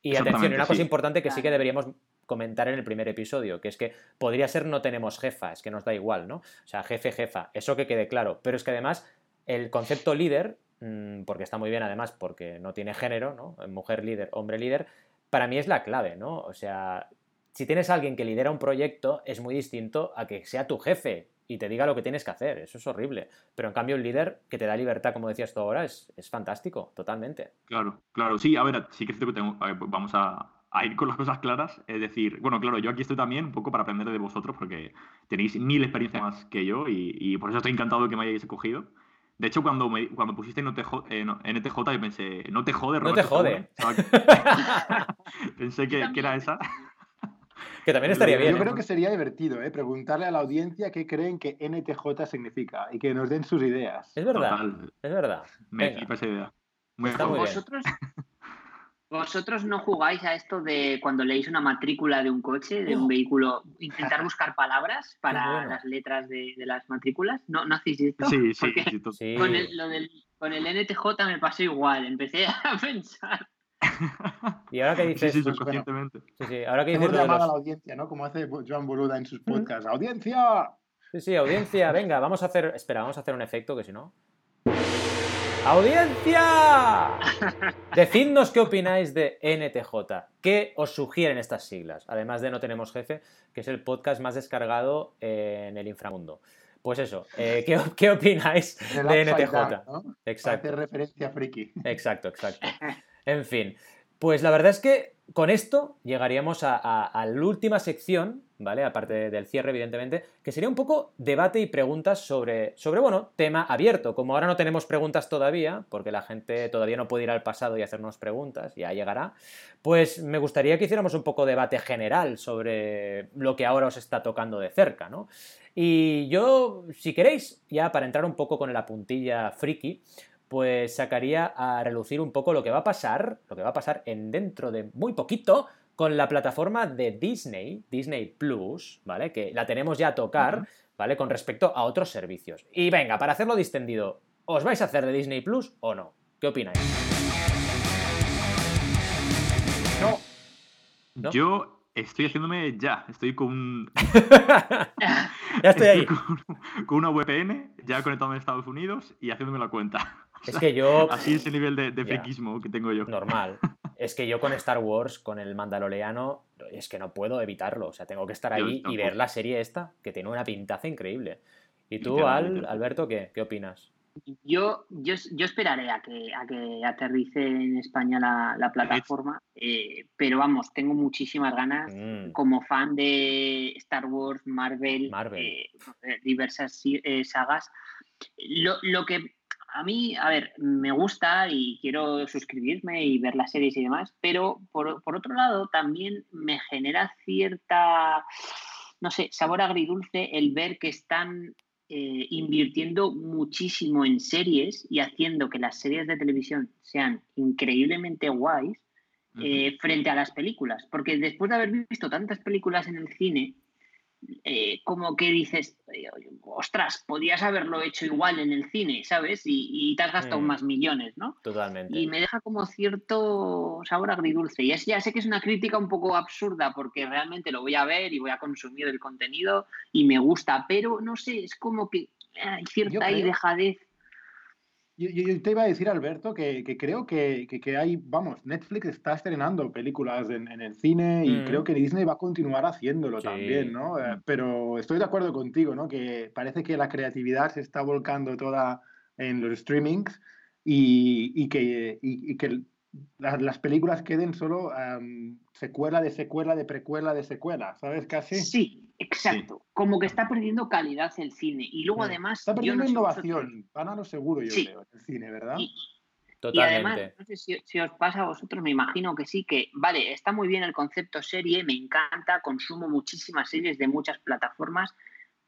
[0.00, 1.88] Y atención, una cosa importante que sí que deberíamos
[2.26, 5.70] comentar en el primer episodio, que es que podría ser no tenemos jefa, es que
[5.70, 6.36] nos da igual, ¿no?
[6.36, 8.40] O sea, jefe, jefa, eso que quede claro.
[8.42, 9.06] Pero es que además
[9.46, 13.56] el concepto líder Mm, porque está muy bien además, porque no tiene género, ¿no?
[13.68, 14.88] Mujer líder, hombre líder,
[15.30, 16.40] para mí es la clave, ¿no?
[16.40, 17.08] O sea,
[17.52, 20.80] si tienes a alguien que lidera un proyecto, es muy distinto a que sea tu
[20.80, 23.28] jefe y te diga lo que tienes que hacer, eso es horrible.
[23.54, 26.92] Pero en cambio, un líder que te da libertad, como decías tú ahora, es, fantástico,
[26.96, 27.52] totalmente.
[27.66, 30.96] Claro, claro, sí, a ver, sí que es cierto que tengo, vamos a, a ir
[30.96, 31.80] con las cosas claras.
[31.86, 34.92] Es decir, bueno, claro, yo aquí estoy también un poco para aprender de vosotros porque
[35.28, 38.24] tenéis mil experiencias más que yo y, y por eso estoy encantado de que me
[38.24, 38.86] hayáis escogido.
[39.38, 43.22] De hecho, cuando, me, cuando pusiste NTJ, eh, yo pensé, no te jode, Roberto.
[43.22, 43.70] No te jode.
[45.58, 46.58] pensé que, era esa.
[47.84, 48.52] Que también estaría bien.
[48.52, 49.70] Yo creo que sería divertido ¿eh?
[49.70, 54.16] preguntarle a la audiencia qué creen que NTJ significa y que nos den sus ideas.
[54.16, 54.58] Es verdad.
[55.02, 55.42] Es verdad.
[55.70, 56.52] Me flipa esa idea.
[56.96, 57.84] Muy ¿Vosotros,
[59.12, 63.06] ¿Vosotros no jugáis a esto de cuando leéis una matrícula de un coche, de un
[63.06, 67.42] vehículo, intentar buscar palabras para las letras de, las matrículas?
[67.46, 68.24] ¿No, ¿No hacéis esto?
[68.24, 68.72] Sí, sí.
[69.12, 69.34] sí.
[69.36, 73.46] Con, el, lo del, con el NTJ me pasó igual, empecé a pensar.
[74.70, 75.30] Y ahora que dices.
[75.30, 76.20] Sí, sí, conscientemente.
[76.38, 77.08] Sí, sí, ahora que dices.
[77.08, 78.08] Hemos llamado a la audiencia, ¿no?
[78.08, 79.84] Como hace Joan Boluda en sus podcasts.
[79.84, 80.70] ¡Audiencia!
[81.10, 82.72] Sí, sí, audiencia, venga, vamos a hacer.
[82.74, 84.14] Espera, vamos a hacer un efecto que si no.
[85.64, 87.18] ¡Audiencia!
[87.94, 89.94] Decidnos qué opináis de NTJ.
[90.40, 92.04] ¿Qué os sugieren estas siglas?
[92.08, 93.22] Además de No Tenemos Jefe,
[93.54, 96.40] que es el podcast más descargado en el inframundo.
[96.82, 99.54] Pues eso, eh, ¿qué, opináis de NTJ?
[100.26, 100.68] Exacto.
[100.68, 101.72] Hace referencia friki.
[101.84, 102.66] Exacto, exacto.
[103.24, 103.76] En fin,
[104.22, 108.84] pues la verdad es que con esto llegaríamos a, la última sección, ¿vale?
[108.84, 113.64] Aparte del cierre, evidentemente, que sería un poco debate y preguntas sobre, sobre, bueno, tema
[113.64, 114.14] abierto.
[114.14, 117.76] Como ahora no tenemos preguntas todavía, porque la gente todavía no puede ir al pasado
[117.76, 119.34] y hacernos preguntas, ya llegará,
[119.82, 124.22] pues me gustaría que hiciéramos un poco debate general sobre lo que ahora os está
[124.22, 125.26] tocando de cerca, ¿no?
[125.74, 130.00] Y yo, si queréis, ya para entrar un poco con la puntilla friki,
[130.52, 133.72] pues sacaría a relucir un poco lo que va a pasar, lo que va a
[133.72, 139.32] pasar en dentro de muy poquito con la plataforma de Disney, Disney Plus, ¿vale?
[139.32, 141.16] Que la tenemos ya a tocar, ¿vale?
[141.16, 142.66] Con respecto a otros servicios.
[142.70, 146.12] Y venga, para hacerlo distendido, ¿os vais a hacer de Disney Plus o no?
[146.38, 146.78] ¿Qué opináis?
[150.02, 151.30] No.
[151.30, 153.90] Yo estoy haciéndome ya, estoy con
[155.62, 156.06] ya estoy ahí.
[156.84, 160.28] Con, una VPN, ya conectado en Estados Unidos y haciéndome la cuenta.
[160.46, 161.10] Es que yo.
[161.12, 163.04] Así es el nivel de, de que tengo yo.
[163.04, 163.58] Normal.
[163.98, 167.86] Es que yo con Star Wars, con el Mandaloriano, es que no puedo evitarlo.
[167.86, 170.88] O sea, tengo que estar ahí y ver la serie esta, que tiene una pintaza
[170.88, 171.38] increíble.
[171.88, 173.30] ¿Y tú, Al, Alberto, qué?
[173.32, 173.92] ¿Qué opinas?
[174.42, 178.18] Yo, yo, yo esperaré a que, a que aterrice en España
[178.58, 182.32] la, plataforma, eh, pero vamos, tengo muchísimas ganas mm.
[182.32, 185.70] como fan de Star Wars, Marvel, eh,
[186.22, 187.70] diversas eh, sagas.
[188.36, 189.34] Lo, lo, que
[189.74, 194.14] a mí, a ver, me gusta y quiero suscribirme y ver las series y demás,
[194.20, 198.24] pero por, otro lado también me genera cierta,
[199.00, 201.54] no sé, sabor agridulce el ver que están
[201.88, 208.78] eh, invirtiendo muchísimo en series y haciendo que las series de televisión sean increíblemente guays
[209.42, 210.86] eh, frente a las películas.
[210.90, 213.54] Porque después de haber visto tantas películas en el cine,
[214.44, 216.08] eh, como que dices, eh,
[216.42, 219.42] ostras, podías haberlo hecho igual en el cine, ¿sabes?
[219.44, 220.46] Y, te has gastado Mm.
[220.46, 221.36] más millones, ¿no?
[221.42, 221.98] Totalmente.
[221.98, 224.62] Y me deja como cierto sabor agridulce.
[224.62, 227.74] Y es, ya sé que es una crítica un poco absurda porque realmente lo voy
[227.74, 231.54] a ver y voy a consumir el contenido y me gusta, pero no sé, es
[231.56, 232.08] como que
[232.40, 233.76] hay cierta ahí dejadez.
[235.10, 238.86] Yo, te iba a decir, Alberto, que, que creo que, que- que hay, vamos, Netflix
[238.88, 241.44] está estrenando películas en, en el cine y Mm.
[241.46, 243.24] creo que Disney va a continuar haciéndolo Sí.
[243.26, 243.98] también, ¿no?
[243.98, 245.88] Eh, pero estoy de acuerdo contigo, ¿no?
[245.88, 248.80] Que parece que la creatividad se está volcando toda
[249.16, 250.20] en los streamings
[250.64, 252.60] y, y que, y, y que
[253.18, 258.06] las, las películas queden solo am, secuela de secuela de precuela de secuela, ¿sabes?
[258.06, 258.36] Casi.
[258.36, 259.64] Sí, exacto.
[259.72, 261.68] Como que está perdiendo calidad el cine.
[261.70, 262.40] Y luego además...
[262.40, 264.66] Está perdiendo no innovación, van a lo seguro, yo Sí.
[264.66, 265.56] creo, en el cine, ¿verdad?
[265.58, 266.90] Y, Y Totalmente.
[266.90, 270.12] además, no sé si, si os pasa a vosotros, me imagino que sí, que vale,
[270.12, 274.92] está muy bien el concepto serie, me encanta, consumo muchísimas series de muchas plataformas,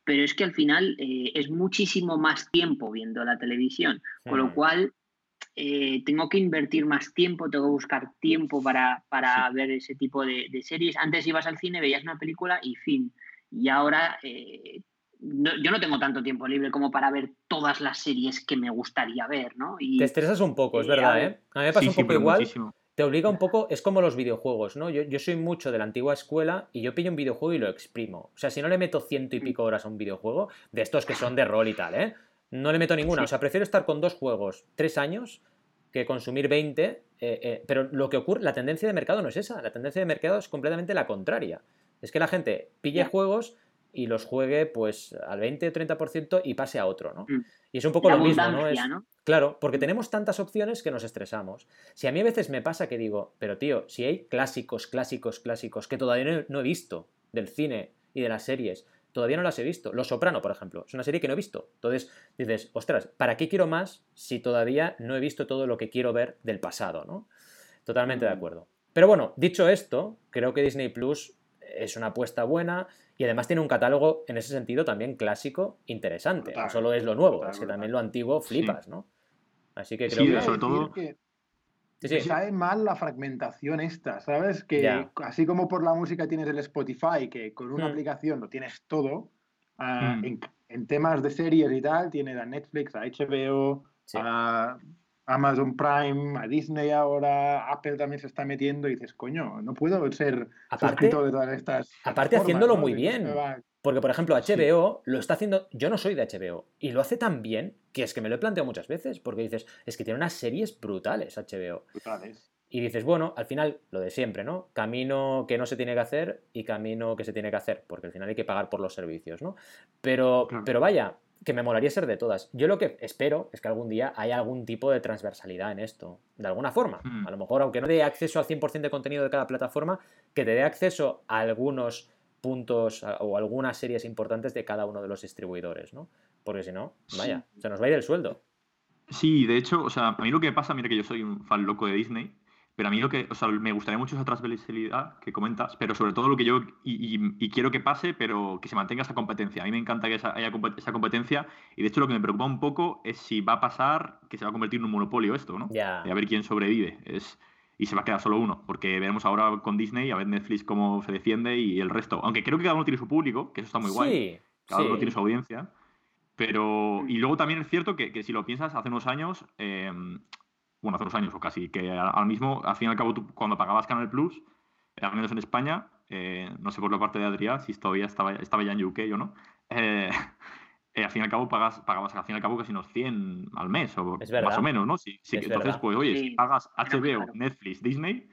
[0.04, 4.54] pero es que al final eh, es muchísimo más tiempo viendo la televisión, con lo
[4.54, 4.92] cual
[5.57, 10.24] eh, tengo que invertir más tiempo, tengo que buscar tiempo para, para ver ese tipo
[10.24, 10.96] de, de series.
[10.96, 13.12] Antes ibas al cine, veías una película y fin.
[13.50, 14.80] Y ahora eh,
[15.20, 18.70] no- yo no tengo tanto tiempo libre como para ver todas las series que me
[18.70, 19.76] gustaría ver, ¿no?
[19.78, 21.22] Y, Te estresas un poco, es Eh, verdad.
[21.22, 21.40] ¿eh?
[21.54, 22.38] A mí me pasa Sí, un poco igual.
[22.40, 22.74] muchísimo.
[22.96, 24.88] Te obliga un poco, es como los videojuegos, ¿no?
[24.88, 27.68] Yo, yo soy mucho de la antigua escuela y yo pillo un videojuego y lo
[27.68, 28.30] exprimo.
[28.35, 29.42] O sea, si no le meto ciento y Mm.
[29.44, 32.14] pico horas a un videojuego, de estos que son de rol y tal, ¿eh?
[32.54, 33.22] No le meto ninguna.
[33.22, 33.24] Sí.
[33.24, 35.42] O sea, prefiero estar con dos juegos tres años
[35.90, 36.84] que consumir 20.
[36.84, 39.60] eh, eh, pero lo que ocurre, la tendencia de mercado no es esa.
[39.60, 41.62] La tendencia de mercado es completamente la contraria.
[42.00, 43.56] Es que la gente pille juegos
[43.92, 47.26] y los juegue pues al 20 o 30% y pase a otro, ¿no?
[47.28, 47.44] Mm.
[47.72, 48.68] Y es un poco la lo mismo, ¿no?
[48.68, 49.04] Es, ¿no?
[49.24, 51.66] Claro, porque tenemos tantas opciones que nos estresamos.
[51.94, 55.40] Si a mí a veces me pasa que digo, pero tío, si hay clásicos, clásicos,
[55.40, 59.38] clásicos que todavía no he, no he visto del cine y de las series, todavía
[59.38, 59.92] no las he visto.
[59.94, 61.70] Los Soprano, por ejemplo, es una serie que no he visto.
[61.77, 65.88] Entonces dices, ostras, ¿para qué quiero más si todavía no he visto todo lo que
[65.88, 67.29] quiero ver del pasado, ¿no?
[67.85, 68.37] Totalmente de Mm.
[68.37, 68.68] acuerdo.
[68.92, 73.62] Pero bueno, dicho esto, creo que Disney Plus es una apuesta buena y además tiene
[73.62, 76.53] un catálogo en ese sentido también clásico interesante.
[76.55, 78.48] No solo es lo nuevo, es que también lo antiguo Sí.
[78.48, 79.07] flipas, ¿no?
[79.74, 80.42] Así que Sí, creo que...
[80.42, 81.16] sobre todo- que
[82.08, 84.62] Sí, sabe mal la fragmentación esta, ¿sabes?
[84.64, 85.10] Que Ya.
[85.16, 87.90] así como por la música tienes el Spotify, que con una Mm.
[87.90, 89.30] aplicación lo tienes todo,
[89.78, 90.24] ah, Mm.
[90.24, 94.18] en, en temas de series y tal, tienes a Netflix, a HBO, Sí.
[94.20, 94.76] a
[95.26, 100.10] Amazon Prime, a Disney ahora, Apple también se está metiendo y dices, coño, no puedo
[100.12, 101.90] ser Aparte- de todas estas.
[102.04, 102.80] aparte haciéndolo ¿no?
[102.82, 103.26] muy bien.
[103.84, 104.54] Porque, por ejemplo, Sí.
[104.54, 105.68] HBO lo está haciendo.
[105.70, 106.64] Yo no soy de HBO.
[106.78, 109.20] Y lo hace tan bien que es que me lo he planteado muchas veces.
[109.20, 111.84] Porque dices, es que tiene unas series brutales HBO.
[111.92, 112.50] brutales.
[112.70, 114.68] Y dices, bueno, al final, lo de siempre, ¿no?
[114.72, 117.84] Camino que no se tiene que hacer y camino que se tiene que hacer.
[117.86, 119.54] Porque al final hay que pagar por los servicios, ¿no?
[120.00, 120.64] Pero, Claro.
[120.64, 122.48] pero vaya, que me molaría ser de todas.
[122.54, 126.18] Yo lo que espero es que algún día haya algún tipo de transversalidad en esto.
[126.38, 127.00] De alguna forma.
[127.04, 127.26] Mm.
[127.28, 130.00] A lo mejor, aunque no dé acceso al 100% de contenido de cada plataforma,
[130.32, 132.10] que te dé acceso a algunos
[132.44, 136.09] puntos o algunas series importantes de cada uno de los distribuidores, ¿no?
[136.44, 138.42] Porque si no, vaya, se nos va a ir el sueldo.
[139.09, 141.44] Sí, de hecho, o sea, a mí lo que pasa, mira que yo soy un
[141.44, 142.35] fan loco de Disney,
[142.76, 145.94] pero a mí lo que, o sea, me gustaría mucho esa transversalidad que comentas, pero
[145.94, 149.02] sobre todo lo que yo, y, y- y quiero que pase, pero que se mantenga
[149.02, 149.62] esa competencia.
[149.62, 152.20] A mí me encanta que esa- haya esa competencia, y de hecho lo que me
[152.20, 154.90] preocupa un poco es si va a pasar que se va a convertir en un
[154.90, 155.68] monopolio esto, ¿no?
[155.70, 156.02] Ya.
[156.04, 156.98] De a ver quién sobrevive.
[157.04, 157.38] Es,
[157.78, 160.64] y se va a quedar solo uno, porque veremos ahora con Disney, a ver Netflix
[160.64, 162.20] cómo se defiende y el resto.
[162.22, 164.10] Aunque creo que cada uno tiene su público, que eso está muy guay.
[164.12, 164.98] Sí, Cada uno sí.
[164.98, 165.70] tiene su audiencia.
[166.37, 167.04] Pero.
[167.08, 169.44] Y luego también es cierto que, que si lo piensas, hace unos años.
[169.58, 169.92] eh,
[170.80, 173.26] bueno, hace unos años o casi, que ahora mismo, al fin y al cabo, tú,
[173.34, 174.42] cuando pagabas Canal Plus,
[175.00, 178.34] al menos en España, eh, no sé por la parte de Adrián, si todavía estaba,
[178.34, 179.34] estaba ya en UK o no,
[179.70, 180.10] eh,
[180.94, 182.88] eh, al fin y al cabo pagas, pagabas al fin y al cabo casi unos
[182.88, 184.96] 100 al mes, o más o menos, ¿no?
[184.96, 185.80] Sí, sí, Es entonces, verdad.
[185.80, 187.26] pues oye, Sí, si pagas HBO.
[187.35, 188.28] Netflix, Disney,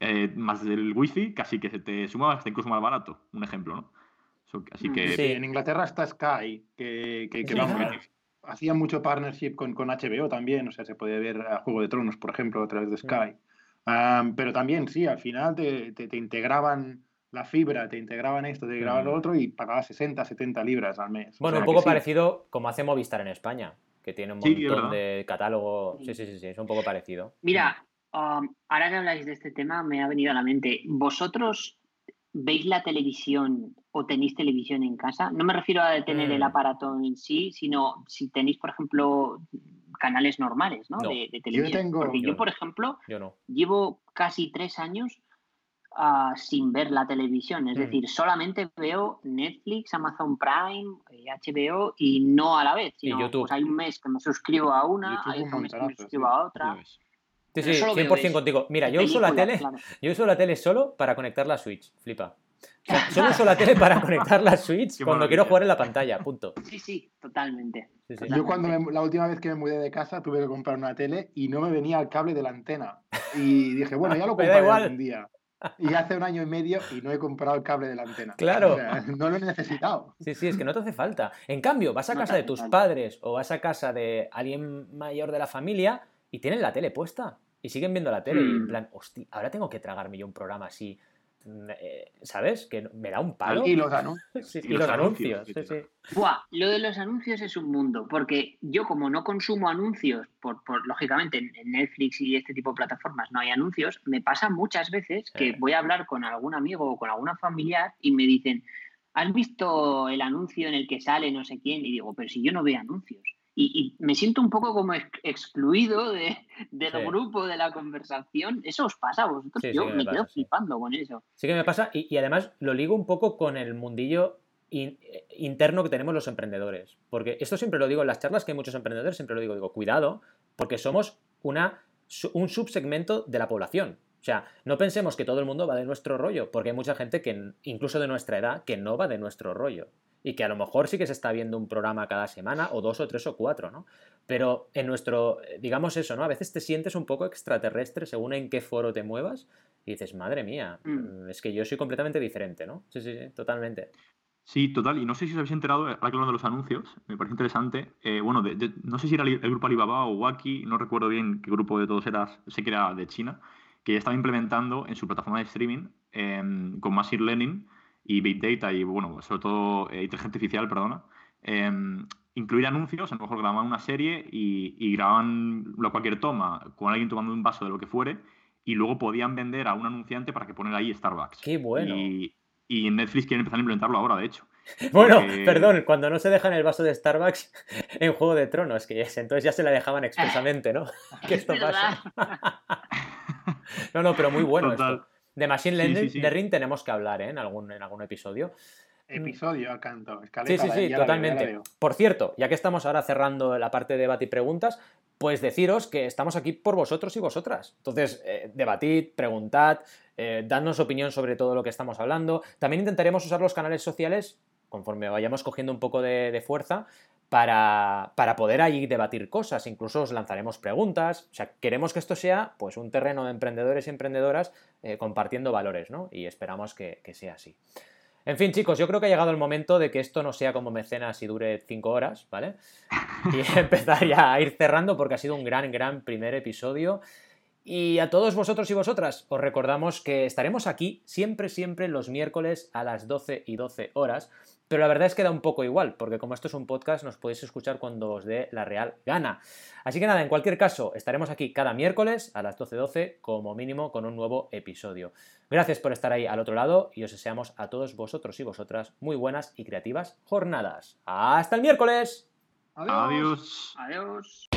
[0.00, 3.74] eh, más el wifi, casi que se te suma hasta incluso más barato, un ejemplo,
[3.76, 3.92] ¿no?
[4.72, 4.92] Así Mm.
[4.92, 5.22] que Sí.
[5.32, 7.54] En Inglaterra está Sky, que, que, que Sí.
[7.58, 8.10] vamos,
[8.42, 11.88] hacía mucho partnership con, con HBO también, o sea, se podía ver a Juego de
[11.88, 13.36] Tronos, por ejemplo, a través de Sky.
[13.84, 18.66] Am, pero también, sí, al final te, te- te integraban la fibra, te integraban esto,
[18.66, 21.34] te integraban lo otro y pagabas 60, 70 libras al mes.
[21.36, 21.84] O Bueno, sea un poco sí.
[21.86, 25.98] parecido como hace Movistar en España, que tiene un montón de catálogo.
[26.00, 27.34] Sí, sí, sí, sí, es un poco parecido.
[27.42, 30.82] Mira, um, ahora que habláis de este tema, me ha venido a la mente.
[30.86, 31.78] ¿Vosotros
[32.34, 35.30] veis la televisión o tenéis televisión en casa?
[35.30, 36.44] No me refiero a tener el Mm.
[36.44, 39.40] aparato en sí, sino si tenéis, por ejemplo,
[39.98, 40.96] canales normales ¿no?
[41.02, 41.08] No.
[41.08, 41.82] De, de televisión.
[41.82, 43.36] tengo- Porque yo yo, por ejemplo, Yo no.
[43.46, 45.22] llevo casi tres años
[45.96, 47.68] ah, sin ver la televisión.
[47.68, 47.80] Es Mm.
[47.80, 52.94] decir, solamente veo Netflix, Amazon Prime, eh, HBO y no a la vez.
[53.00, 53.42] Y Sino, YouTube.
[53.42, 55.80] Pues hay un mes que me suscribo a una, YouTube hay un otro mes que
[55.82, 56.30] me suscribo sí.
[56.32, 56.76] a otra.
[57.54, 58.32] Sí, sí, solo veo 100% eso.
[58.32, 58.66] contigo.
[58.70, 59.76] Mira, yo uso la tele, claro.
[60.00, 62.34] yo uso la tele solo para conectar la Switch, flipa.
[62.64, 65.68] O sea, solo uso la tele para conectar la Switch Qué cuando quiero jugar en
[65.68, 66.54] la pantalla, punto.
[66.64, 67.90] Sí, sí, totalmente.
[68.08, 68.24] Sí, sí.
[68.34, 70.94] Yo cuando me- la última vez que me mudé de casa tuve que comprar una
[70.94, 73.00] tele y no me venía el cable de la antena.
[73.34, 74.82] Y dije, bueno, ya lo compraré igual.
[74.84, 75.28] algún día.
[75.78, 78.34] Y hace un año y medio y no he comprado el cable de la antena.
[78.36, 78.74] Claro.
[78.74, 80.14] O sea, no lo he necesitado.
[80.20, 81.32] Sí, sí, es que no te hace falta.
[81.48, 82.78] En cambio, vas a casa de tus falta.
[82.78, 86.90] padres o vas a casa de alguien mayor de la familia y tienen la tele
[86.90, 88.68] puesta y siguen viendo la tele y en Hmm.
[88.68, 91.11] plan, hostia, ahora tengo que tragarme yo un programa así, mm,
[92.22, 92.66] ¿sabes?
[92.66, 93.66] Que me da un palo.
[93.66, 94.22] Y los anuncios.
[94.42, 96.14] Sí, sí, y y los los anuncios, anuncios, sí, sí, sí.
[96.14, 100.62] Buah, lo de los anuncios es un mundo, porque yo como no consumo anuncios, por,
[100.64, 104.90] por- lógicamente en Netflix y este tipo de plataformas no hay anuncios, me pasa muchas
[104.90, 105.56] veces que Eh.
[105.58, 108.64] voy a hablar con algún amigo o con alguna familiar y me dicen,
[109.14, 111.84] ¿has visto el anuncio en el que sale no sé quién?
[111.84, 113.22] Y digo, pero si yo no veo anuncios.
[113.54, 116.38] Y, y me siento un poco como ex- excluido de,
[116.70, 116.98] del Sí.
[117.06, 118.60] grupo, de la conversación.
[118.64, 119.60] ¿Eso os pasa a vosotros?
[119.60, 121.22] Sí, yo me me pasa, quedo flipando con eso.
[121.34, 124.38] Sí que me pasa y, y además lo ligo un poco con el mundillo
[124.70, 126.96] in- eh, interno que tenemos los emprendedores.
[127.10, 129.54] Porque esto siempre lo digo en las charlas que hay muchos emprendedores, siempre lo digo,
[129.54, 130.22] digo, cuidado,
[130.56, 131.82] porque somos una,
[132.32, 133.98] un subsegmento de la población.
[134.20, 136.94] O sea, no pensemos que todo el mundo va de nuestro rollo, porque hay mucha
[136.94, 139.88] gente que, incluso de nuestra edad, que no va de nuestro rollo.
[140.22, 142.80] Y que a lo mejor sí que se está viendo un programa cada semana, o
[142.80, 143.86] dos, o tres, o cuatro, ¿no?
[144.26, 146.22] Pero en nuestro, eh, digamos eso, ¿no?
[146.22, 149.48] A veces te sientes un poco extraterrestre según en qué foro te muevas
[149.84, 151.28] y dices, madre mía, Mm.
[151.28, 152.84] es que yo soy completamente diferente, ¿no?
[152.88, 153.90] Sí, sí, sí, totalmente.
[154.44, 154.98] Sí, total.
[154.98, 157.32] Y no sé si os habéis enterado, ahora que hablando de los anuncios, me parece
[157.34, 157.92] interesante.
[158.02, 161.08] eh, bueno, de- de- no sé si era el grupo Alibaba o Waki, no recuerdo
[161.08, 163.40] bien qué grupo de todos era, sé que era de China,
[163.84, 167.66] que ya estaba implementando en su plataforma de streaming em, con Machine Learning
[168.04, 171.04] y Big Data y, bueno, sobre todo eh, inteligencia artificial, perdona,
[171.42, 176.90] em, incluir anuncios, a lo mejor grababan una serie y, y grababan cualquier toma con
[176.90, 178.18] alguien tomando un vaso de lo que fuere
[178.64, 181.40] y luego podían vender a un anunciante para que ponga ahí Starbucks.
[181.42, 181.94] ¡Qué bueno!
[181.96, 182.34] Y,
[182.90, 184.46] Netflix quieren empezar a implementarlo ahora, de hecho.
[184.92, 187.52] Bueno, porque- perdón, cuando no se dejan el vaso de Starbucks
[188.00, 190.86] en Juego de Tronos, que es- entonces ya se la dejaban expresamente, ¿no?
[191.28, 192.02] que esto pasa.
[193.92, 194.94] No, no, pero muy bueno Total.
[194.94, 195.08] esto.
[195.34, 196.20] De Machine Sí, sí, Learning sí.
[196.20, 197.30] Learning tenemos que hablar, ¿eh?
[197.30, 198.52] En algún, en algún episodio.
[199.08, 200.18] Episodio canto.
[200.20, 201.46] Sí, escaleta, sí, sí, totalmente.
[201.46, 201.62] veo.
[201.78, 204.78] Por cierto, ya que estamos ahora cerrando la parte de debate y preguntas,
[205.18, 207.74] pues deciros que estamos aquí por vosotros y vosotras.
[207.78, 209.80] Entonces, eh, debatid, preguntad,
[210.16, 212.42] eh, dadnos opinión sobre todo lo que estamos hablando.
[212.58, 216.86] También intentaremos usar los canales sociales conforme vayamos cogiendo un poco de, de fuerza
[217.32, 219.66] para, para poder ahí debatir cosas.
[219.66, 221.30] Incluso os lanzaremos preguntas.
[221.32, 225.50] O sea, queremos que esto sea pues un terreno de emprendedores y emprendedoras eh, compartiendo
[225.50, 226.10] valores, ¿no?
[226.12, 227.56] Y esperamos que, que sea así.
[228.26, 230.52] En fin, chicos, yo creo que ha llegado el momento de que esto no sea
[230.52, 232.56] como mecenas y dure cinco horas, ¿vale?
[233.32, 237.00] Y empezar ya a ir cerrando porque ha sido un gran, gran primer episodio.
[237.64, 242.68] Y a todos vosotros y vosotras os recordamos que estaremos aquí siempre, siempre los miércoles
[242.74, 244.30] a las 12 y 12 horas.
[244.72, 247.04] Pero la verdad es que da un poco igual, porque como esto es un podcast,
[247.04, 249.38] nos podéis escuchar cuando os dé la real gana.
[249.84, 253.92] Así que nada, en cualquier caso, estaremos aquí cada miércoles a las 12.12 como mínimo
[253.92, 255.12] con un nuevo episodio.
[255.50, 258.94] Gracias por estar ahí al otro lado y os deseamos a todos vosotros y vosotras
[258.98, 260.98] muy buenas y creativas jornadas.
[261.04, 262.30] ¡Hasta el miércoles!
[262.74, 262.96] Adiós.
[262.96, 263.74] Adiós.
[263.76, 264.48] Adiós.